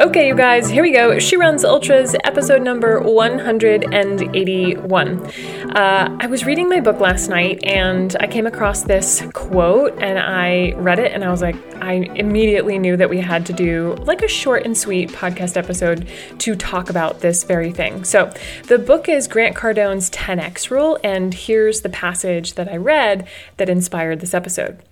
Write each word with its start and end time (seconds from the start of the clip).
Okay, 0.00 0.28
you 0.28 0.36
guys, 0.36 0.70
here 0.70 0.84
we 0.84 0.92
go. 0.92 1.18
She 1.18 1.36
Runs 1.36 1.64
Ultras, 1.64 2.14
episode 2.22 2.62
number 2.62 3.00
181. 3.00 5.26
Uh, 5.74 6.16
I 6.20 6.26
was 6.28 6.44
reading 6.44 6.68
my 6.68 6.78
book 6.78 7.00
last 7.00 7.28
night 7.28 7.58
and 7.64 8.16
I 8.20 8.28
came 8.28 8.46
across 8.46 8.82
this 8.82 9.24
quote 9.32 10.00
and 10.00 10.16
I 10.16 10.74
read 10.76 11.00
it 11.00 11.10
and 11.10 11.24
I 11.24 11.32
was 11.32 11.42
like, 11.42 11.56
I 11.82 11.92
immediately 12.14 12.78
knew 12.78 12.96
that 12.96 13.10
we 13.10 13.20
had 13.20 13.46
to 13.46 13.52
do 13.52 13.94
like 14.00 14.22
a 14.22 14.28
short 14.28 14.64
and 14.64 14.76
sweet 14.76 15.10
podcast 15.10 15.56
episode 15.56 16.08
to 16.38 16.54
talk 16.54 16.90
about 16.90 17.20
this 17.20 17.44
very 17.44 17.72
thing. 17.72 18.04
So, 18.04 18.32
the 18.66 18.78
book 18.78 19.08
is 19.08 19.28
Grant 19.28 19.56
Cardone's 19.56 20.10
10x 20.10 20.70
rule, 20.70 20.98
and 21.02 21.32
here's 21.32 21.80
the 21.80 21.88
passage 21.88 22.54
that 22.54 22.68
I 22.68 22.76
read 22.76 23.26
that 23.56 23.68
inspired 23.68 24.20
this 24.20 24.34
episode. 24.34 24.82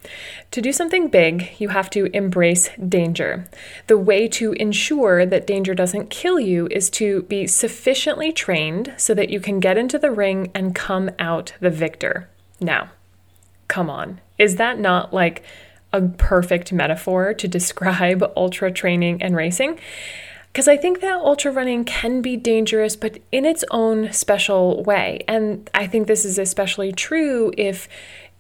To 0.53 0.63
do 0.63 0.73
something 0.73 1.09
big, 1.09 1.51
you 1.59 1.69
have 1.71 1.91
to 1.91 2.07
embrace 2.17 2.71
danger. 2.89 3.49
The 3.87 3.99
way 3.99 4.29
to 4.29 4.53
ensure 4.53 5.27
that 5.27 5.47
danger 5.47 5.75
doesn't 5.75 6.11
kill 6.11 6.41
you 6.41 6.69
is 6.71 6.91
to 6.91 7.23
be 7.23 7.47
sufficiently 7.47 8.33
trained 8.33 8.95
so 8.97 9.15
that 9.15 9.31
you 9.31 9.41
can 9.41 9.61
get 9.61 9.79
into 9.79 9.99
the 9.99 10.11
ring 10.11 10.51
and 10.55 10.75
come 10.75 11.11
out 11.19 11.53
the 11.61 11.71
victor. 11.71 12.29
Now, 12.61 12.91
come 13.69 13.91
on. 13.91 14.21
Is 14.39 14.57
that 14.57 14.79
not 14.79 15.13
like 15.13 15.43
a 15.97 16.09
perfect 16.09 16.73
metaphor 16.73 17.35
to 17.35 17.49
describe 17.49 18.23
ultra 18.37 18.71
training 18.71 19.23
and 19.23 19.35
racing? 19.37 19.79
Because 20.53 20.69
I 20.69 20.77
think 20.79 21.01
that 21.01 21.19
ultra 21.19 21.53
running 21.53 21.85
can 21.85 22.23
be 22.23 22.37
dangerous, 22.37 22.97
but 22.97 23.19
in 23.31 23.45
its 23.45 23.63
own 23.71 24.11
special 24.13 24.83
way. 24.85 25.23
And 25.29 25.69
I 25.75 25.87
think 25.87 26.07
this 26.07 26.25
is 26.25 26.39
especially 26.39 26.93
true 26.93 27.53
if 27.59 27.89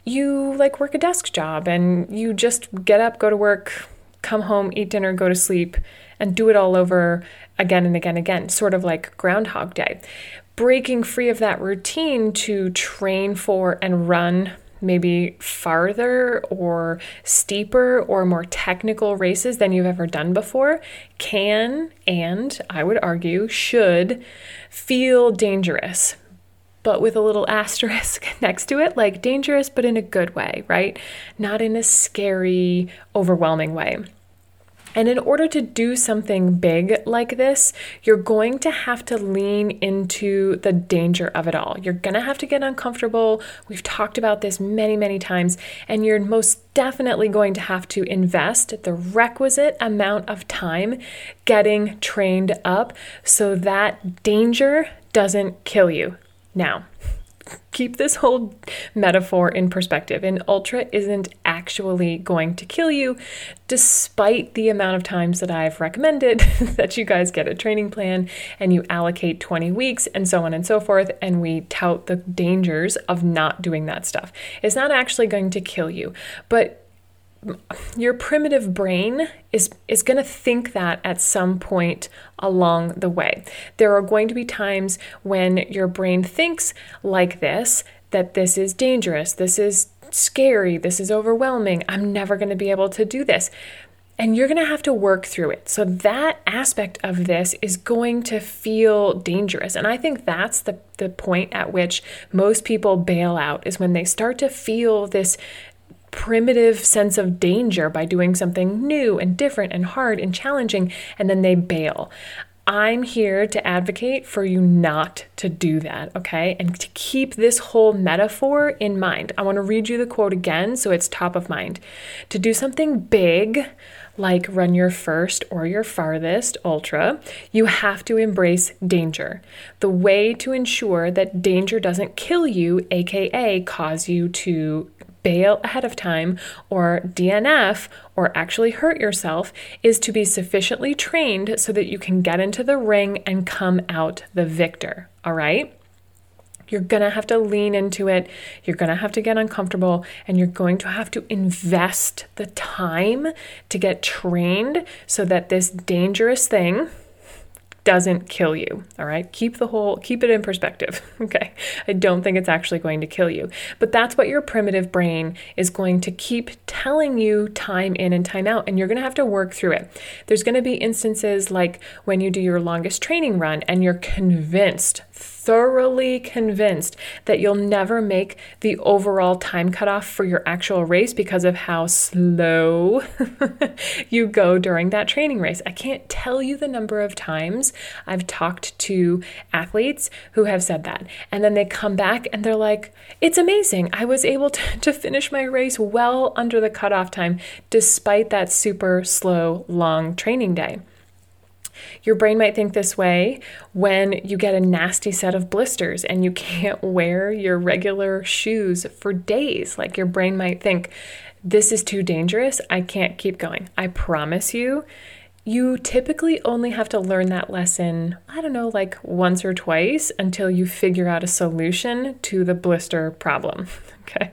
you 0.05 0.55
like 0.55 0.81
work 0.81 0.95
a 0.95 0.99
desk 0.99 1.33
job 1.33 1.69
and 1.69 2.17
you 2.17 2.33
just 2.33 2.69
get 2.85 3.01
up, 3.01 3.19
go 3.19 3.29
to 3.29 3.37
work, 3.37 3.87
come 4.23 4.43
home, 4.43 4.73
eat 4.75 4.89
dinner, 4.89 5.13
go 5.13 5.29
to 5.29 5.35
sleep, 5.35 5.77
and 6.19 6.35
do 6.35 6.49
it 6.49 6.57
all 6.57 6.75
over 6.75 7.23
again 7.59 7.85
and 7.85 7.95
again 7.95 8.17
and 8.17 8.19
again, 8.19 8.49
sort 8.49 8.73
of 8.73 8.83
like 8.83 9.17
Groundhog 9.17 9.75
Day. 9.75 10.01
Breaking 10.55 11.03
free 11.03 11.29
of 11.29 11.39
that 11.41 11.61
routine 11.61 12.33
to 12.33 12.71
train 12.71 13.35
for 13.35 13.79
and 13.83 14.09
run 14.09 14.53
maybe 14.81 15.37
farther 15.39 16.41
or 16.51 17.01
steeper 17.25 18.01
or 18.01 18.25
more 18.25 18.45
technical 18.45 19.17
races 19.17 19.59
than 19.59 19.73
you've 19.73 19.87
ever 19.87 20.07
done 20.07 20.33
before 20.33 20.81
can 21.19 21.91
and 22.07 22.61
I 22.69 22.85
would 22.85 22.99
argue 23.03 23.49
should 23.49 24.25
feel 24.71 25.31
dangerous 25.31 26.17
but 26.87 27.03
with 27.03 27.17
a 27.17 27.21
little 27.21 27.45
asterisk 27.51 28.25
next 28.41 28.67
to 28.67 28.79
it, 28.79 28.97
like 28.97 29.21
dangerous, 29.21 29.69
but 29.69 29.85
in 29.85 29.97
a 29.97 30.03
good 30.03 30.37
way, 30.37 30.63
right? 30.69 30.97
Not 31.37 31.61
in 31.61 31.75
a 31.75 31.83
scary, 31.83 32.89
overwhelming 33.13 33.75
way. 33.75 34.05
And 34.97 35.09
in 35.09 35.19
order 35.19 35.47
to 35.47 35.61
do 35.61 35.95
something 35.95 36.55
big 36.55 37.03
like 37.05 37.37
this, 37.37 37.75
you're 38.03 38.17
going 38.17 38.59
to 38.61 38.71
have 38.71 39.05
to 39.05 39.19
lean 39.19 39.71
into 39.71 40.57
the 40.57 40.73
danger 40.73 41.29
of 41.29 41.47
it 41.47 41.55
all. 41.55 41.77
You're 41.81 41.93
going 41.93 42.15
to 42.15 42.23
have 42.23 42.39
to 42.39 42.47
get 42.47 42.63
uncomfortable. 42.63 43.43
We've 43.69 43.83
talked 43.83 44.17
about 44.17 44.41
this 44.41 44.59
many, 44.59 44.97
many 44.97 45.19
times. 45.19 45.59
And 45.87 46.07
you're 46.07 46.19
most 46.19 46.73
definitely 46.73 47.29
going 47.29 47.53
to 47.55 47.61
have 47.61 47.87
to 47.89 48.05
invest 48.05 48.83
the 48.83 48.95
requisite 48.95 49.77
amount 49.81 50.29
of 50.31 50.49
time 50.49 50.99
getting 51.45 52.01
trained 52.01 52.59
up 52.65 52.95
so 53.23 53.55
that 53.55 54.23
danger 54.23 54.89
doesn't 55.13 55.63
kill 55.65 55.91
you. 55.91 56.17
Now, 56.55 56.87
keep 57.73 57.97
this 57.97 58.17
whole 58.17 58.55
metaphor 58.95 59.51
in 59.51 59.69
perspective. 59.69 60.25
An 60.25 60.43
ultra 60.49 60.87
isn't 60.93 61.29
actually 61.67 62.17
going 62.19 62.55
to 62.55 62.65
kill 62.65 62.93
you, 62.93 63.17
despite 63.67 64.55
the 64.55 64.69
amount 64.69 64.95
of 64.95 65.03
times 65.03 65.41
that 65.41 65.51
I've 65.51 65.81
recommended 65.81 66.39
that 66.77 66.97
you 66.97 67.05
guys 67.05 67.33
get 67.33 67.49
a 67.49 67.57
training 67.57 67.91
plan 67.91 68.29
and 68.61 68.73
you 68.73 68.85
allocate 68.89 69.41
20 69.41 69.73
weeks 69.73 70.07
and 70.15 70.29
so 70.29 70.45
on 70.45 70.55
and 70.55 70.65
so 70.65 70.79
forth. 70.79 71.11
And 71.21 71.41
we 71.41 71.63
tout 71.63 72.07
the 72.07 72.15
dangers 72.15 72.95
of 73.09 73.25
not 73.25 73.63
doing 73.63 73.87
that 73.87 74.07
stuff. 74.07 74.33
It's 74.63 74.77
not 74.77 74.93
actually 74.93 75.27
going 75.27 75.51
to 75.51 75.61
kill 75.61 75.91
you, 75.91 76.13
but 76.49 76.85
your 77.97 78.15
primitive 78.15 78.73
brain 78.73 79.29
is 79.53 79.71
is 79.87 80.03
going 80.03 80.17
to 80.17 80.25
think 80.25 80.73
that 80.73 81.01
at 81.05 81.21
some 81.21 81.59
point 81.59 82.09
along 82.39 82.89
the 82.91 83.09
way. 83.09 83.45
There 83.77 83.95
are 83.95 84.03
going 84.03 84.29
to 84.29 84.35
be 84.35 84.45
times 84.45 84.99
when 85.23 85.59
your 85.59 85.87
brain 85.87 86.23
thinks 86.23 86.75
like 87.03 87.41
this 87.41 87.85
that 88.11 88.35
this 88.35 88.57
is 88.57 88.73
dangerous, 88.73 89.33
this 89.33 89.59
is 89.59 89.89
scary, 90.17 90.79
this 90.79 90.99
is 90.99 91.11
overwhelming. 91.11 91.83
I'm 91.89 92.13
never 92.13 92.37
going 92.37 92.49
to 92.49 92.57
be 92.57 92.71
able 92.71 92.89
to 92.91 93.05
do 93.05 93.25
this. 93.25 93.51
And 94.19 94.35
you're 94.35 94.49
going 94.49 94.57
to 94.57 94.65
have 94.65 94.83
to 94.85 94.95
work 94.95 95.27
through 95.27 95.51
it. 95.51 95.69
So, 95.69 95.85
that 95.85 96.41
aspect 96.47 96.99
of 97.05 97.27
this 97.27 97.55
is 97.61 97.77
going 97.77 98.23
to 98.25 98.41
feel 98.41 99.13
dangerous. 99.13 99.77
And 99.77 99.87
I 99.87 99.99
think 99.99 100.25
that's 100.25 100.61
the, 100.63 100.79
the 100.97 101.11
point 101.11 101.53
at 101.53 101.71
which 101.71 102.03
most 102.33 102.65
people 102.65 102.97
bail 102.97 103.37
out 103.37 103.67
is 103.67 103.79
when 103.79 103.93
they 103.93 104.05
start 104.05 104.39
to 104.39 104.49
feel 104.49 105.07
this 105.07 105.37
primitive 106.11 106.79
sense 106.79 107.19
of 107.19 107.39
danger 107.39 107.91
by 107.91 108.07
doing 108.07 108.35
something 108.35 108.87
new 108.87 109.19
and 109.19 109.37
different 109.37 109.75
and 109.75 109.85
hard 109.85 110.19
and 110.19 110.35
challenging, 110.35 110.91
and 111.19 111.29
then 111.29 111.43
they 111.43 111.55
bail. 111.55 112.11
I'm 112.69 113.05
here 113.05 113.47
to 113.47 113.65
advocate 113.65 114.27
for 114.27 114.45
you 114.45 114.61
not 114.61 115.27
to 115.37 115.49
do 115.49 115.79
that, 115.81 116.15
okay? 116.17 116.57
And 116.59 116.79
to 116.81 116.89
keep 116.95 117.37
this 117.37 117.59
whole 117.59 117.93
metaphor 117.93 118.71
in 118.71 118.99
mind. 118.99 119.31
I 119.39 119.43
want 119.43 119.55
to 119.55 119.63
read 119.63 119.89
you 119.89 119.99
the 119.99 120.07
quote 120.07 120.33
again 120.33 120.77
so 120.77 120.91
it's 120.91 121.07
top 121.07 121.37
of 121.37 121.49
mind. 121.49 121.79
To 122.31 122.41
do 122.41 122.53
something 122.53 122.99
big, 122.99 123.67
like 124.17 124.47
run 124.49 124.75
your 124.75 124.91
first 124.91 125.45
or 125.49 125.65
your 125.65 125.85
farthest 125.85 126.57
ultra, 126.65 127.21
you 127.53 127.67
have 127.67 128.05
to 128.07 128.17
embrace 128.17 128.73
danger. 128.85 129.43
The 129.79 129.91
way 129.91 130.35
to 130.35 130.51
ensure 130.51 131.13
that 131.13 131.43
danger 131.43 131.79
doesn't 131.79 132.17
kill 132.17 132.49
you, 132.49 132.85
aka 132.91 133.61
cause 133.61 134.09
you 134.09 134.29
to 134.29 134.91
bail 135.27 135.59
ahead 135.65 135.85
of 135.85 135.97
time 135.97 136.39
or 136.71 137.01
DNF 137.05 137.89
or 138.15 138.31
actually 138.39 138.71
hurt 138.71 139.01
yourself 139.01 139.53
is 139.83 139.99
to 139.99 140.13
be 140.13 140.25
sufficiently 140.25 140.95
trained 140.95 141.59
so 141.59 141.73
that 141.73 141.87
you 141.87 141.99
can 141.99 142.23
get 142.23 142.39
into 142.39 142.63
the 142.63 142.79
ring 142.79 143.19
and 143.27 143.45
come 143.45 143.81
out 143.89 144.23
the 144.35 144.47
victor. 144.47 145.09
All 145.25 145.33
right? 145.33 145.77
You're 146.69 146.81
to 147.03 147.11
have 147.11 147.27
to 147.27 147.39
lean 147.39 147.75
into 147.75 148.07
it. 148.07 148.31
You're 148.63 148.77
to 148.89 148.95
have 148.95 149.11
to 149.13 149.21
get 149.21 149.37
uncomfortable 149.37 150.05
and 150.29 150.39
you're 150.39 150.47
going 150.47 150.79
to 150.79 150.89
have 150.91 151.11
to 151.11 151.25
invest 151.29 152.27
the 152.37 152.47
time 152.47 153.27
to 153.69 153.79
get 153.79 154.05
trained 154.05 154.85
so 155.09 155.25
that 155.25 155.49
this 155.49 155.71
dangerous 155.71 156.47
thing, 156.47 156.89
doesn't 157.87 158.29
kill 158.29 158.57
you. 158.57 158.85
All 158.99 159.07
right. 159.07 159.33
Keep 159.33 159.59
the 159.59 159.69
whole, 159.69 159.97
keep 159.99 160.25
it 160.25 160.29
in 160.29 160.43
perspective. 160.43 161.01
Okay. 161.19 161.53
I 161.89 161.93
don't 161.95 162.23
think 162.23 162.37
it's 162.37 162.49
actually 162.49 162.79
going 162.79 163.01
to 163.01 163.07
kill 163.07 163.31
you. 163.31 163.49
But 163.79 163.91
that's 163.91 164.17
what 164.17 164.29
your 164.29 164.43
primitive 164.43 164.93
brain 164.93 165.37
is 165.57 165.71
going 165.71 166.01
to 166.03 166.11
keep 166.11 166.51
telling 166.67 167.19
you 167.19 167.49
time 167.49 167.95
in 167.95 168.13
and 168.13 168.25
time 168.25 168.47
out. 168.47 168.69
And 168.69 168.79
you're 168.79 168.87
going 168.87 168.99
to 168.99 169.03
have 169.03 169.15
to 169.15 169.25
work 169.25 169.55
through 169.55 169.73
it. 169.73 169.91
There's 170.27 170.43
going 170.43 170.55
to 170.55 170.63
be 170.63 170.75
instances 170.75 171.51
like 171.51 171.81
when 172.05 172.21
you 172.21 172.31
do 172.31 172.41
your 172.41 172.61
longest 172.61 173.03
training 173.03 173.39
run 173.39 173.63
and 173.63 173.83
you're 173.83 173.95
convinced 173.95 175.03
thoroughly 175.17 176.19
convinced 176.19 176.97
that 177.25 177.39
you'll 177.39 177.55
never 177.55 178.03
make 178.03 178.37
the 178.61 178.77
overall 178.79 179.37
time 179.37 179.71
cutoff 179.71 180.05
for 180.05 180.25
your 180.25 180.43
actual 180.45 180.85
race 180.85 181.15
because 181.15 181.45
of 181.45 181.55
how 181.55 181.87
slow 181.87 183.01
you 184.11 184.27
go 184.27 184.59
during 184.59 184.91
that 184.91 185.07
training 185.07 185.39
race. 185.39 185.63
I 185.65 185.71
can't 185.71 186.09
tell 186.09 186.43
you 186.43 186.57
the 186.57 186.69
number 186.69 187.01
of 187.01 187.15
times 187.15 187.73
I've 188.07 188.27
talked 188.27 188.77
to 188.81 189.23
athletes 189.53 190.11
who 190.33 190.45
have 190.45 190.65
said 190.65 190.83
that. 190.85 191.07
And 191.31 191.45
then 191.45 191.55
they 191.55 191.65
come 191.65 191.95
back 191.95 192.27
and 192.33 192.43
they're 192.43 192.57
like, 192.57 192.93
it's 193.21 193.39
amazing. 193.39 193.89
I 193.93 194.05
was 194.05 194.25
able 194.25 194.51
to, 194.51 194.79
to 194.81 194.93
finish 194.93 195.31
my 195.31 195.43
race 195.43 195.79
well 195.79 196.33
under 196.37 196.61
the 196.61 196.71
cutoff 196.71 197.11
time 197.11 197.39
despite 197.71 198.31
that 198.31 198.53
super 198.53 199.05
slow, 199.05 199.65
long 199.69 200.17
training 200.17 200.55
day. 200.57 200.81
Your 202.03 202.15
brain 202.15 202.39
might 202.39 202.55
think 202.55 202.73
this 202.73 202.97
way 202.97 203.41
when 203.73 204.13
you 204.25 204.37
get 204.37 204.55
a 204.55 204.61
nasty 204.61 205.13
set 205.13 205.35
of 205.35 205.51
blisters 205.51 206.05
and 206.05 206.25
you 206.25 206.31
can't 206.47 206.83
wear 206.83 207.33
your 207.33 207.59
regular 207.59 208.25
shoes 208.25 208.87
for 208.99 209.13
days. 209.13 209.79
Like 209.79 209.97
your 209.97 210.07
brain 210.07 210.37
might 210.37 210.63
think, 210.63 210.91
this 211.45 211.71
is 211.71 211.85
too 211.85 212.03
dangerous. 212.03 212.61
I 212.71 212.81
can't 212.81 213.19
keep 213.19 213.39
going. 213.39 213.69
I 213.79 213.87
promise 213.87 214.53
you, 214.53 214.85
you 215.45 215.79
typically 215.79 216.43
only 216.45 216.71
have 216.71 216.89
to 216.89 216.99
learn 216.99 217.29
that 217.29 217.51
lesson, 217.51 218.17
I 218.29 218.41
don't 218.41 218.53
know, 218.53 218.69
like 218.75 218.99
once 219.05 219.45
or 219.45 219.55
twice 219.55 220.11
until 220.19 220.51
you 220.51 220.67
figure 220.67 221.07
out 221.07 221.23
a 221.23 221.29
solution 221.29 222.19
to 222.23 222.43
the 222.43 222.55
blister 222.55 223.13
problem. 223.13 223.69
okay. 224.07 224.33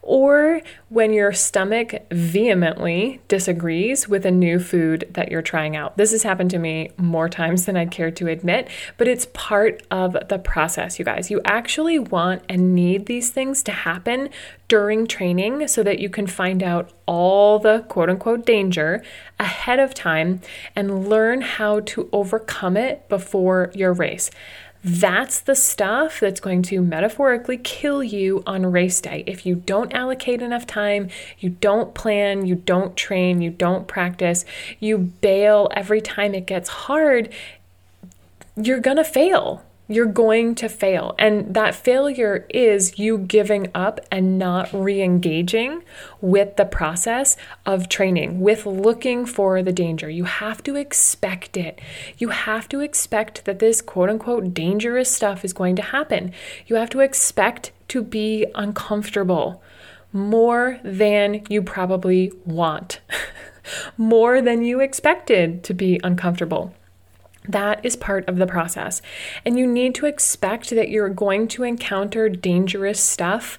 Or 0.00 0.60
when 0.88 1.12
your 1.12 1.32
stomach 1.32 1.94
vehemently 2.10 3.20
disagrees 3.28 4.08
with 4.08 4.26
a 4.26 4.30
new 4.30 4.58
food 4.58 5.08
that 5.10 5.30
you're 5.30 5.42
trying 5.42 5.76
out. 5.76 5.96
This 5.96 6.10
has 6.10 6.24
happened 6.24 6.50
to 6.50 6.58
me 6.58 6.90
more 6.96 7.28
times 7.28 7.66
than 7.66 7.76
I'd 7.76 7.90
care 7.90 8.10
to 8.10 8.28
admit, 8.28 8.68
but 8.98 9.06
it's 9.06 9.26
part 9.32 9.82
of 9.90 10.16
the 10.28 10.38
process, 10.38 10.98
you 10.98 11.04
guys. 11.04 11.30
You 11.30 11.40
actually 11.44 11.98
want 11.98 12.42
and 12.48 12.74
need 12.74 13.06
these 13.06 13.30
things 13.30 13.62
to 13.64 13.72
happen 13.72 14.30
during 14.66 15.06
training 15.06 15.68
so 15.68 15.82
that 15.82 15.98
you 15.98 16.08
can 16.08 16.26
find 16.26 16.62
out 16.62 16.90
all 17.06 17.58
the 17.58 17.84
quote 17.88 18.08
unquote 18.08 18.46
danger 18.46 19.02
ahead 19.38 19.78
of 19.78 19.94
time 19.94 20.40
and 20.74 21.08
learn 21.08 21.42
how 21.42 21.80
to 21.80 22.08
overcome 22.12 22.76
it 22.76 23.08
before 23.08 23.70
your 23.74 23.92
race. 23.92 24.30
That's 24.84 25.38
the 25.38 25.54
stuff 25.54 26.18
that's 26.18 26.40
going 26.40 26.62
to 26.62 26.82
metaphorically 26.82 27.56
kill 27.56 28.02
you 28.02 28.42
on 28.46 28.66
race 28.66 29.00
day. 29.00 29.22
If 29.28 29.46
you 29.46 29.54
don't 29.54 29.92
allocate 29.92 30.42
enough 30.42 30.66
time, 30.66 31.08
you 31.38 31.50
don't 31.50 31.94
plan, 31.94 32.46
you 32.46 32.56
don't 32.56 32.96
train, 32.96 33.40
you 33.42 33.50
don't 33.50 33.86
practice, 33.86 34.44
you 34.80 34.98
bail 34.98 35.68
every 35.72 36.00
time 36.00 36.34
it 36.34 36.46
gets 36.46 36.68
hard, 36.68 37.32
you're 38.56 38.80
going 38.80 38.96
to 38.96 39.04
fail 39.04 39.62
you're 39.88 40.06
going 40.06 40.54
to 40.54 40.68
fail. 40.68 41.14
And 41.18 41.54
that 41.54 41.74
failure 41.74 42.46
is 42.50 42.98
you 42.98 43.18
giving 43.18 43.68
up 43.74 44.00
and 44.10 44.38
not 44.38 44.72
re 44.72 45.02
engaging 45.02 45.82
with 46.20 46.56
the 46.56 46.64
process 46.64 47.36
of 47.66 47.88
training, 47.88 48.40
with 48.40 48.64
looking 48.64 49.26
for 49.26 49.62
the 49.62 49.72
danger. 49.72 50.08
You 50.08 50.24
have 50.24 50.62
to 50.64 50.76
expect 50.76 51.56
it. 51.56 51.80
You 52.18 52.28
have 52.28 52.68
to 52.70 52.80
expect 52.80 53.44
that 53.44 53.58
this 53.58 53.82
quote 53.82 54.08
unquote 54.08 54.54
dangerous 54.54 55.10
stuff 55.10 55.44
is 55.44 55.52
going 55.52 55.76
to 55.76 55.82
happen. 55.82 56.32
You 56.66 56.76
have 56.76 56.90
to 56.90 57.00
expect 57.00 57.72
to 57.88 58.02
be 58.02 58.46
uncomfortable 58.54 59.62
more 60.12 60.78
than 60.84 61.42
you 61.48 61.62
probably 61.62 62.32
want, 62.44 63.00
more 63.96 64.40
than 64.42 64.62
you 64.62 64.80
expected 64.80 65.64
to 65.64 65.74
be 65.74 65.98
uncomfortable. 66.04 66.74
That 67.48 67.84
is 67.84 67.96
part 67.96 68.28
of 68.28 68.36
the 68.36 68.46
process. 68.46 69.02
And 69.44 69.58
you 69.58 69.66
need 69.66 69.94
to 69.96 70.06
expect 70.06 70.70
that 70.70 70.88
you're 70.88 71.08
going 71.08 71.48
to 71.48 71.64
encounter 71.64 72.28
dangerous 72.28 73.02
stuff 73.02 73.58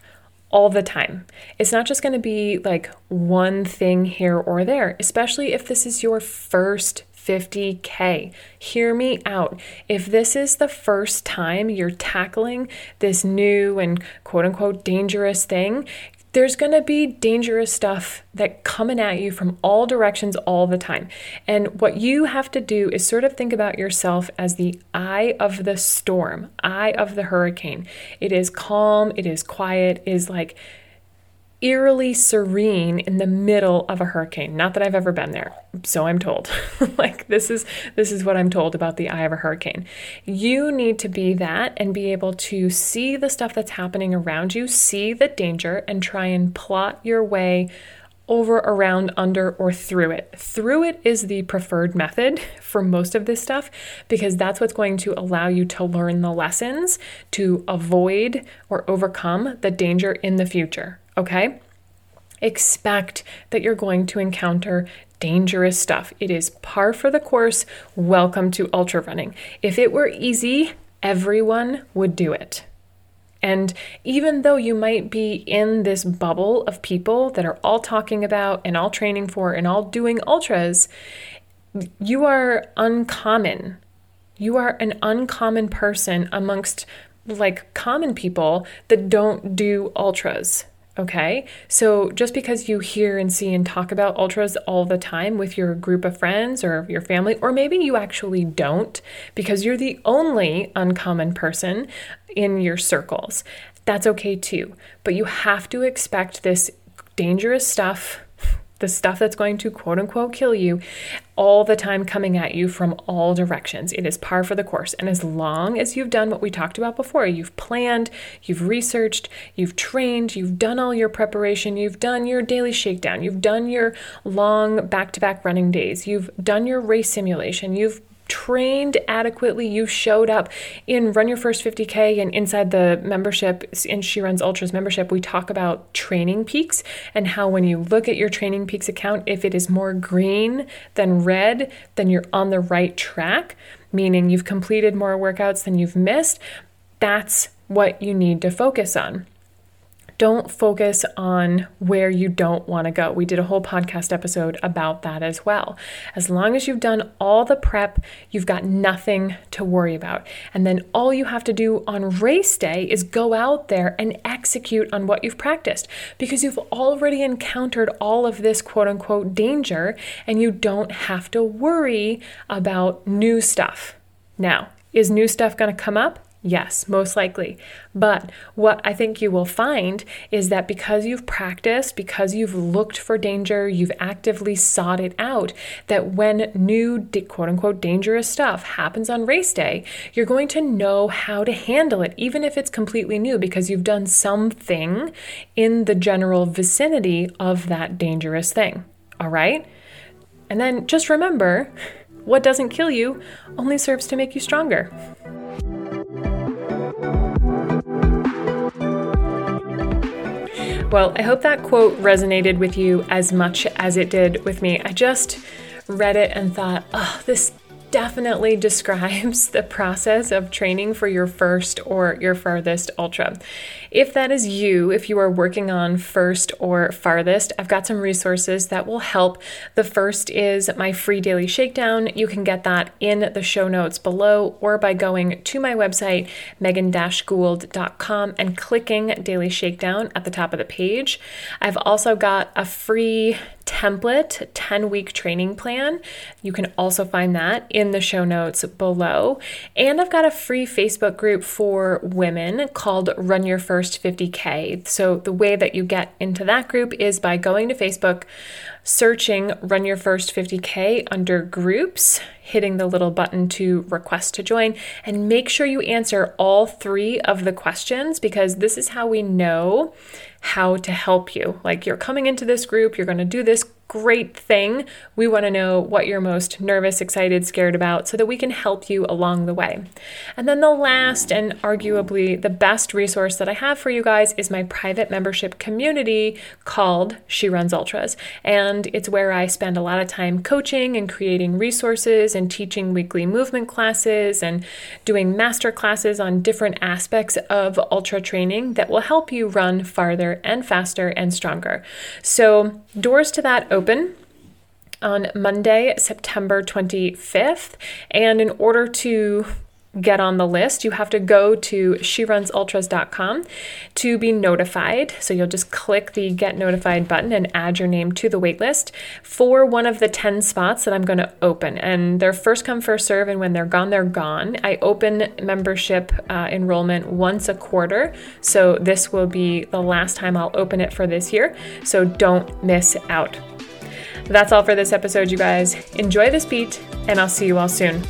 all 0.49 0.69
the 0.69 0.83
time. 0.83 1.25
It's 1.57 1.71
not 1.71 1.85
just 1.85 2.03
going 2.03 2.13
to 2.13 2.19
be 2.19 2.59
like 2.59 2.89
one 3.09 3.65
thing 3.65 4.05
here 4.05 4.37
or 4.37 4.63
there, 4.63 4.95
especially 4.99 5.51
if 5.51 5.67
this 5.67 5.85
is 5.85 6.03
your 6.03 6.19
first 6.19 7.03
50K. 7.15 8.31
Hear 8.59 8.93
me 8.93 9.19
out. 9.25 9.59
If 9.89 10.05
this 10.05 10.35
is 10.35 10.57
the 10.57 10.67
first 10.67 11.25
time 11.25 11.69
you're 11.69 11.91
tackling 11.91 12.67
this 12.99 13.23
new 13.23 13.79
and 13.79 14.03
quote 14.23 14.45
unquote 14.45 14.83
dangerous 14.83 15.45
thing, 15.45 15.87
there's 16.33 16.55
going 16.55 16.71
to 16.71 16.81
be 16.81 17.05
dangerous 17.05 17.71
stuff 17.71 18.23
that 18.33 18.63
coming 18.63 18.99
at 18.99 19.21
you 19.21 19.31
from 19.31 19.57
all 19.61 19.85
directions 19.85 20.35
all 20.35 20.65
the 20.67 20.77
time. 20.77 21.07
And 21.47 21.79
what 21.79 21.97
you 21.97 22.25
have 22.25 22.49
to 22.51 22.61
do 22.61 22.89
is 22.91 23.07
sort 23.07 23.23
of 23.23 23.33
think 23.33 23.53
about 23.53 23.77
yourself 23.77 24.29
as 24.37 24.55
the 24.55 24.79
eye 24.93 25.35
of 25.39 25.63
the 25.63 25.77
storm, 25.77 26.49
eye 26.63 26.91
of 26.91 27.15
the 27.15 27.23
hurricane. 27.23 27.87
It 28.19 28.31
is 28.31 28.49
calm, 28.49 29.13
it 29.15 29.27
is 29.27 29.43
quiet, 29.43 30.01
it 30.05 30.11
is 30.11 30.29
like 30.29 30.55
eerily 31.63 32.13
serene 32.13 32.99
in 32.99 33.17
the 33.17 33.25
middle 33.25 33.85
of 33.87 34.01
a 34.01 34.05
hurricane. 34.05 34.55
Not 34.55 34.73
that 34.73 34.83
I've 34.83 34.93
ever 34.93 35.13
been 35.13 35.31
there, 35.31 35.55
so 35.83 36.05
I'm 36.05 36.19
told. 36.19 36.51
like 36.97 37.27
this 37.29 37.49
is 37.49 37.65
this 37.95 38.11
is 38.11 38.23
what 38.23 38.35
I'm 38.35 38.49
told 38.49 38.75
about 38.75 38.97
the 38.97 39.09
eye 39.09 39.21
of 39.21 39.31
a 39.31 39.37
hurricane. 39.37 39.85
You 40.25 40.71
need 40.71 40.99
to 40.99 41.09
be 41.09 41.33
that 41.35 41.73
and 41.77 41.93
be 41.93 42.11
able 42.11 42.33
to 42.33 42.69
see 42.69 43.15
the 43.15 43.29
stuff 43.29 43.53
that's 43.53 43.71
happening 43.71 44.13
around 44.13 44.53
you, 44.53 44.67
see 44.67 45.13
the 45.13 45.29
danger 45.29 45.83
and 45.87 46.03
try 46.03 46.25
and 46.25 46.53
plot 46.53 46.99
your 47.03 47.23
way 47.23 47.69
over, 48.27 48.57
around, 48.59 49.11
under, 49.17 49.51
or 49.51 49.73
through 49.73 50.11
it. 50.11 50.33
Through 50.37 50.83
it 50.83 51.01
is 51.03 51.27
the 51.27 51.41
preferred 51.43 51.93
method 51.93 52.39
for 52.61 52.81
most 52.81 53.15
of 53.15 53.25
this 53.25 53.41
stuff 53.41 53.69
because 54.07 54.37
that's 54.37 54.61
what's 54.61 54.71
going 54.71 54.95
to 54.97 55.13
allow 55.19 55.47
you 55.47 55.65
to 55.65 55.83
learn 55.83 56.21
the 56.21 56.31
lessons 56.31 56.99
to 57.31 57.65
avoid 57.67 58.45
or 58.69 58.89
overcome 58.89 59.57
the 59.59 59.71
danger 59.71 60.13
in 60.13 60.37
the 60.37 60.45
future 60.45 60.99
okay? 61.17 61.59
Expect 62.41 63.23
that 63.51 63.61
you're 63.61 63.75
going 63.75 64.05
to 64.07 64.19
encounter 64.19 64.87
dangerous 65.19 65.79
stuff. 65.79 66.13
It 66.19 66.29
is 66.29 66.49
par 66.49 66.91
for 66.91 67.09
the 67.09 67.19
course. 67.19 67.65
Welcome 67.95 68.51
to 68.51 68.69
ultra 68.73 69.01
running. 69.01 69.33
If 69.61 69.79
it 69.79 69.91
were 69.91 70.07
easy, 70.07 70.73
everyone 71.01 71.85
would 71.93 72.15
do 72.15 72.33
it. 72.33 72.65
And 73.41 73.73
even 74.05 74.41
though 74.41 74.55
you 74.55 74.73
might 74.73 75.09
be 75.09 75.33
in 75.33 75.83
this 75.83 76.05
bubble 76.05 76.63
of 76.63 76.81
people 76.81 77.29
that 77.31 77.45
are 77.45 77.59
all 77.63 77.79
talking 77.79 78.23
about 78.23 78.61
and 78.63 78.77
all 78.77 78.89
training 78.89 79.27
for 79.27 79.53
and 79.53 79.67
all 79.67 79.83
doing 79.83 80.19
ultras, 80.25 80.87
you 81.99 82.23
are 82.25 82.65
uncommon. 82.77 83.77
You 84.37 84.55
are 84.57 84.77
an 84.79 84.97
uncommon 85.01 85.67
person 85.67 86.29
amongst 86.31 86.85
like 87.25 87.73
common 87.73 88.15
people 88.15 88.65
that 88.87 89.09
don't 89.09 89.55
do 89.55 89.91
ultras. 89.95 90.65
Okay, 90.95 91.47
so 91.67 92.11
just 92.11 92.35
because 92.35 92.69
you 92.69 92.77
hear 92.77 93.17
and 93.17 93.33
see 93.33 93.51
and 93.51 93.65
talk 93.65 93.91
about 93.91 94.15
ultras 94.15 94.55
all 94.67 94.85
the 94.85 94.99
time 94.99 95.39
with 95.39 95.57
your 95.57 95.73
group 95.73 96.05
of 96.05 96.19
friends 96.19 96.63
or 96.63 96.85
your 96.87 97.01
family, 97.01 97.33
or 97.41 97.51
maybe 97.51 97.77
you 97.77 97.95
actually 97.95 98.45
don't 98.45 99.01
because 99.33 99.65
you're 99.65 99.75
the 99.75 99.99
only 100.05 100.71
uncommon 100.75 101.33
person 101.33 101.87
in 102.35 102.61
your 102.61 102.77
circles, 102.77 103.43
that's 103.85 104.05
okay 104.05 104.35
too. 104.35 104.75
But 105.03 105.15
you 105.15 105.25
have 105.25 105.67
to 105.69 105.81
expect 105.81 106.43
this 106.43 106.69
dangerous 107.15 107.65
stuff 107.65 108.19
the 108.83 108.89
stuff 108.89 109.17
that's 109.17 109.37
going 109.37 109.57
to 109.57 109.71
quote 109.71 109.97
unquote 109.97 110.33
kill 110.33 110.53
you 110.53 110.81
all 111.37 111.63
the 111.63 111.77
time 111.77 112.03
coming 112.03 112.37
at 112.37 112.53
you 112.53 112.67
from 112.67 112.99
all 113.07 113.33
directions. 113.33 113.93
It 113.93 114.05
is 114.05 114.17
par 114.17 114.43
for 114.43 114.55
the 114.55 114.63
course. 114.63 114.93
And 114.95 115.07
as 115.07 115.23
long 115.23 115.79
as 115.79 115.95
you've 115.95 116.09
done 116.09 116.29
what 116.29 116.41
we 116.41 116.51
talked 116.51 116.77
about 116.77 116.97
before, 116.97 117.25
you've 117.25 117.55
planned, 117.55 118.09
you've 118.43 118.67
researched, 118.67 119.29
you've 119.55 119.77
trained, 119.77 120.35
you've 120.35 120.59
done 120.59 120.79
all 120.79 120.93
your 120.93 121.07
preparation, 121.07 121.77
you've 121.77 121.97
done 121.97 122.27
your 122.27 122.41
daily 122.41 122.73
shakedown, 122.73 123.23
you've 123.23 123.39
done 123.39 123.69
your 123.69 123.95
long 124.25 124.85
back 124.87 125.13
to 125.13 125.21
back 125.21 125.45
running 125.45 125.71
days, 125.71 126.05
you've 126.05 126.29
done 126.43 126.67
your 126.67 126.81
race 126.81 127.09
simulation, 127.09 127.77
you've 127.77 128.01
trained 128.27 128.97
adequately, 129.07 129.67
you 129.67 129.85
showed 129.85 130.29
up 130.29 130.49
in 130.87 131.11
Run 131.11 131.27
Your 131.27 131.37
First 131.37 131.63
50K 131.63 132.21
and 132.21 132.33
inside 132.33 132.71
the 132.71 132.99
membership, 133.03 133.73
in 133.85 134.01
She 134.01 134.21
Runs 134.21 134.41
Ultras 134.41 134.73
membership, 134.73 135.11
we 135.11 135.21
talk 135.21 135.49
about 135.49 135.93
TrainingPeaks 135.93 136.83
and 137.13 137.27
how 137.27 137.47
when 137.47 137.63
you 137.63 137.79
look 137.79 138.07
at 138.07 138.17
your 138.17 138.29
TrainingPeaks 138.29 138.89
account, 138.89 139.23
if 139.25 139.45
it 139.45 139.53
is 139.53 139.69
more 139.69 139.93
green 139.93 140.67
than 140.95 141.23
red, 141.23 141.71
then 141.95 142.09
you're 142.09 142.25
on 142.31 142.49
the 142.49 142.59
right 142.59 142.95
track, 142.95 143.55
meaning 143.91 144.29
you've 144.29 144.45
completed 144.45 144.95
more 144.95 145.17
workouts 145.17 145.63
than 145.63 145.77
you've 145.77 145.95
missed. 145.95 146.39
That's 146.99 147.49
what 147.67 148.01
you 148.01 148.13
need 148.13 148.41
to 148.41 148.51
focus 148.51 148.95
on 148.95 149.25
don't 150.17 150.49
focus 150.49 151.05
on 151.17 151.67
where 151.79 152.09
you 152.09 152.29
don't 152.29 152.67
want 152.67 152.85
to 152.85 152.91
go. 152.91 153.11
We 153.11 153.25
did 153.25 153.39
a 153.39 153.43
whole 153.43 153.61
podcast 153.61 154.11
episode 154.11 154.57
about 154.63 155.01
that 155.01 155.23
as 155.23 155.45
well. 155.45 155.77
As 156.15 156.29
long 156.29 156.55
as 156.55 156.67
you've 156.67 156.79
done 156.79 157.11
all 157.19 157.45
the 157.45 157.55
prep, 157.55 158.03
you've 158.31 158.45
got 158.45 158.63
nothing 158.63 159.35
to 159.51 159.63
worry 159.63 159.95
about. 159.95 160.25
And 160.53 160.65
then 160.65 160.81
all 160.93 161.13
you 161.13 161.25
have 161.25 161.43
to 161.45 161.53
do 161.53 161.83
on 161.87 162.09
race 162.09 162.57
day 162.57 162.83
is 162.83 163.03
go 163.03 163.33
out 163.33 163.67
there 163.67 163.95
and 163.99 164.19
execute 164.25 164.91
on 164.93 165.07
what 165.07 165.23
you've 165.23 165.37
practiced 165.37 165.87
because 166.17 166.43
you've 166.43 166.59
already 166.71 167.21
encountered 167.21 167.89
all 167.99 168.25
of 168.25 168.41
this 168.41 168.61
quote 168.61 168.87
unquote 168.87 169.33
danger 169.33 169.97
and 170.27 170.41
you 170.41 170.51
don't 170.51 170.91
have 170.91 171.29
to 171.31 171.43
worry 171.43 172.21
about 172.49 173.05
new 173.07 173.41
stuff. 173.41 173.95
Now, 174.37 174.69
is 174.91 175.09
new 175.09 175.27
stuff 175.27 175.57
going 175.57 175.75
to 175.75 175.83
come 175.83 175.97
up? 175.97 176.19
Yes, 176.45 176.89
most 176.89 177.15
likely. 177.15 177.57
But 177.95 178.29
what 178.55 178.81
I 178.83 178.93
think 178.93 179.21
you 179.21 179.31
will 179.31 179.45
find 179.45 180.03
is 180.29 180.49
that 180.49 180.67
because 180.67 181.05
you've 181.05 181.25
practiced, 181.25 181.95
because 181.95 182.35
you've 182.35 182.53
looked 182.53 182.97
for 182.97 183.17
danger, 183.17 183.69
you've 183.69 183.93
actively 183.97 184.53
sought 184.53 184.99
it 184.99 185.15
out, 185.17 185.53
that 185.87 186.11
when 186.11 186.51
new 186.53 187.07
quote 187.29 187.47
unquote 187.47 187.79
dangerous 187.79 188.27
stuff 188.27 188.63
happens 188.63 189.09
on 189.09 189.25
race 189.25 189.53
day, 189.53 189.85
you're 190.13 190.25
going 190.25 190.49
to 190.49 190.59
know 190.59 191.07
how 191.07 191.45
to 191.45 191.53
handle 191.53 192.01
it, 192.01 192.13
even 192.17 192.43
if 192.43 192.57
it's 192.57 192.69
completely 192.69 193.17
new, 193.17 193.37
because 193.37 193.69
you've 193.69 193.85
done 193.85 194.05
something 194.05 195.13
in 195.55 195.85
the 195.85 195.95
general 195.95 196.45
vicinity 196.45 197.29
of 197.39 197.69
that 197.69 197.97
dangerous 197.97 198.51
thing. 198.51 198.83
All 199.17 199.29
right? 199.29 199.65
And 200.49 200.59
then 200.59 200.87
just 200.87 201.09
remember 201.09 201.71
what 202.25 202.43
doesn't 202.43 202.69
kill 202.69 202.91
you 202.91 203.21
only 203.57 203.77
serves 203.77 204.07
to 204.07 204.17
make 204.17 204.35
you 204.35 204.41
stronger. 204.41 204.91
Well, 210.93 211.11
I 211.15 211.23
hope 211.23 211.41
that 211.41 211.63
quote 211.63 211.99
resonated 212.03 212.59
with 212.59 212.77
you 212.77 213.03
as 213.09 213.33
much 213.33 213.65
as 213.77 213.97
it 213.97 214.11
did 214.11 214.45
with 214.45 214.61
me. 214.61 214.79
I 214.85 214.91
just 214.91 215.39
read 215.87 216.15
it 216.15 216.29
and 216.35 216.53
thought, 216.53 216.85
oh, 216.93 217.19
this 217.25 217.51
definitely 217.93 218.55
describes 218.55 219.49
the 219.49 219.61
process 219.61 220.31
of 220.31 220.49
training 220.49 220.95
for 220.95 221.07
your 221.07 221.27
first 221.27 221.79
or 221.85 222.17
your 222.19 222.33
farthest 222.33 222.89
ultra. 222.97 223.37
If 223.91 224.13
that 224.13 224.31
is 224.31 224.47
you, 224.47 224.91
if 224.91 225.09
you 225.09 225.19
are 225.19 225.29
working 225.29 225.69
on 225.69 225.97
first 225.97 226.51
or 226.57 226.91
farthest, 226.91 227.53
I've 227.59 227.67
got 227.67 227.85
some 227.85 228.01
resources 228.01 228.69
that 228.69 228.87
will 228.87 228.97
help. 228.97 229.39
The 229.75 229.83
first 229.83 230.31
is 230.31 230.71
my 230.75 230.91
free 230.91 231.21
daily 231.21 231.45
shakedown. 231.45 232.09
You 232.15 232.25
can 232.25 232.43
get 232.43 232.63
that 232.63 232.89
in 232.99 233.31
the 233.31 233.43
show 233.43 233.67
notes 233.67 233.99
below 233.99 234.57
or 234.59 234.79
by 234.79 234.95
going 234.95 235.43
to 235.43 235.59
my 235.59 235.75
website, 235.75 236.27
megan-gould.com 236.59 238.35
and 238.39 238.57
clicking 238.57 239.07
daily 239.21 239.49
shakedown 239.49 240.11
at 240.15 240.25
the 240.25 240.31
top 240.31 240.51
of 240.51 240.57
the 240.57 240.65
page. 240.65 241.19
I've 241.61 241.77
also 241.77 242.15
got 242.15 242.51
a 242.55 242.65
free 242.65 243.37
template 243.83 244.47
10 244.53 244.89
week 244.89 245.11
training 245.11 245.55
plan. 245.55 245.99
You 246.41 246.53
can 246.53 246.71
also 246.77 247.03
find 247.03 247.35
that 247.35 247.67
in 247.69 247.91
the 247.91 247.99
show 247.99 248.23
notes 248.23 248.63
below. 248.63 249.39
And 249.75 249.99
I've 249.99 250.09
got 250.09 250.25
a 250.25 250.31
free 250.31 250.65
Facebook 250.65 251.17
group 251.17 251.43
for 251.43 251.99
women 252.01 252.69
called 252.69 253.09
Run 253.17 253.45
Your 253.45 253.59
First 253.59 254.01
50K. 254.01 254.87
So 254.87 255.17
the 255.17 255.33
way 255.33 255.57
that 255.57 255.75
you 255.75 255.83
get 255.83 256.13
into 256.19 256.45
that 256.45 256.69
group 256.69 256.93
is 256.93 257.19
by 257.19 257.35
going 257.35 257.67
to 257.67 257.75
Facebook, 257.75 258.23
searching 258.83 259.53
Run 259.61 259.85
Your 259.85 259.97
First 259.97 260.35
50K 260.35 261.07
under 261.09 261.41
groups, 261.41 262.19
hitting 262.41 262.77
the 262.77 262.87
little 262.87 263.11
button 263.11 263.47
to 263.49 263.81
request 263.89 264.33
to 264.35 264.43
join, 264.43 264.75
and 265.05 265.29
make 265.29 265.49
sure 265.49 265.65
you 265.65 265.81
answer 265.81 266.35
all 266.37 266.67
three 266.67 267.19
of 267.21 267.45
the 267.45 267.53
questions 267.53 268.19
because 268.19 268.57
this 268.57 268.77
is 268.77 268.89
how 268.89 269.07
we 269.07 269.21
know 269.23 269.93
how 270.41 270.75
to 270.77 270.91
help 270.91 271.35
you. 271.35 271.59
Like 271.63 271.85
you're 271.85 271.97
coming 271.97 272.25
into 272.25 272.45
this 272.45 272.65
group, 272.65 272.97
you're 272.97 273.05
going 273.05 273.17
to 273.17 273.25
do 273.25 273.43
this 273.43 273.63
great 273.93 274.35
thing. 274.35 274.85
We 275.15 275.27
want 275.27 275.43
to 275.43 275.51
know 275.51 275.79
what 275.79 276.07
you're 276.07 276.19
most 276.19 276.59
nervous, 276.59 276.99
excited, 276.99 277.45
scared 277.45 277.75
about 277.75 278.07
so 278.07 278.17
that 278.17 278.25
we 278.25 278.37
can 278.37 278.49
help 278.49 278.89
you 278.89 279.05
along 279.07 279.45
the 279.45 279.53
way. 279.53 279.83
And 280.35 280.47
then 280.47 280.61
the 280.61 280.71
last 280.71 281.31
and 281.31 281.51
arguably 281.61 282.41
the 282.41 282.49
best 282.49 282.95
resource 282.95 283.35
that 283.35 283.47
I 283.47 283.53
have 283.53 283.77
for 283.77 283.91
you 283.91 284.01
guys 284.01 284.33
is 284.33 284.49
my 284.49 284.63
private 284.63 285.11
membership 285.11 285.59
community 285.59 286.39
called 286.65 287.17
She 287.27 287.47
Runs 287.49 287.71
Ultras. 287.71 288.17
And 288.43 288.87
it's 288.93 289.09
where 289.09 289.31
I 289.31 289.45
spend 289.45 289.77
a 289.77 289.81
lot 289.81 289.99
of 289.99 290.07
time 290.07 290.41
coaching 290.41 290.97
and 290.97 291.07
creating 291.07 291.59
resources 291.59 292.33
and 292.33 292.49
teaching 292.49 292.95
weekly 292.95 293.27
movement 293.27 293.67
classes 293.67 294.41
and 294.41 294.65
doing 295.05 295.37
master 295.37 295.71
classes 295.71 296.19
on 296.19 296.41
different 296.41 296.79
aspects 296.81 297.37
of 297.47 297.77
ultra 297.91 298.19
training 298.19 298.73
that 298.73 298.89
will 298.89 299.01
help 299.01 299.31
you 299.31 299.49
run 299.49 299.83
farther 299.83 300.41
and 300.43 300.65
faster 300.65 301.09
and 301.09 301.31
stronger. 301.31 301.83
So, 302.23 302.81
doors 302.99 303.29
to 303.31 303.43
that 303.43 303.71
open 303.71 303.82
open 303.83 304.15
on 305.01 305.27
Monday, 305.35 305.93
September 305.97 306.63
25th. 306.63 307.73
And 308.09 308.39
in 308.39 308.51
order 308.51 308.87
to 308.87 309.45
get 309.99 310.21
on 310.21 310.37
the 310.37 310.47
list, 310.47 310.83
you 310.83 310.91
have 310.91 311.09
to 311.09 311.19
go 311.19 311.53
to 311.53 311.93
sherunsultras.com 311.95 313.43
to 313.95 314.17
be 314.17 314.31
notified. 314.31 315.13
So 315.19 315.33
you'll 315.33 315.47
just 315.47 315.69
click 315.69 316.13
the 316.13 316.31
get 316.31 316.57
notified 316.57 317.09
button 317.09 317.33
and 317.33 317.53
add 317.53 317.77
your 317.77 317.89
name 317.89 318.13
to 318.13 318.29
the 318.29 318.39
waitlist 318.39 318.91
for 319.21 319.65
one 319.65 319.85
of 319.85 319.99
the 319.99 320.07
10 320.07 320.41
spots 320.41 320.85
that 320.85 320.93
I'm 320.93 321.03
going 321.03 321.19
to 321.19 321.31
open. 321.41 321.77
And 321.77 322.21
they're 322.21 322.31
first 322.31 322.63
come, 322.63 322.79
first 322.79 323.05
serve. 323.05 323.27
And 323.27 323.39
when 323.41 323.51
they're 323.51 323.65
gone, 323.65 323.89
they're 323.89 324.05
gone. 324.05 324.55
I 324.63 324.77
open 324.81 325.31
membership 325.43 326.13
uh, 326.29 326.47
enrollment 326.49 327.07
once 327.07 327.49
a 327.49 327.53
quarter. 327.53 328.13
So 328.39 328.77
this 328.79 329.11
will 329.11 329.27
be 329.27 329.65
the 329.65 329.81
last 329.81 330.15
time 330.15 330.37
I'll 330.37 330.51
open 330.53 330.79
it 330.79 330.93
for 330.93 331.05
this 331.05 331.33
year. 331.33 331.55
So 331.83 332.05
don't 332.05 332.63
miss 332.63 332.95
out. 333.09 333.37
That's 334.25 334.51
all 334.51 334.63
for 334.63 334.75
this 334.75 334.93
episode, 334.93 335.29
you 335.31 335.37
guys. 335.37 335.75
Enjoy 335.95 336.29
this 336.29 336.45
beat, 336.45 336.81
and 337.07 337.19
I'll 337.19 337.29
see 337.29 337.45
you 337.45 337.57
all 337.57 337.69
soon. 337.69 338.01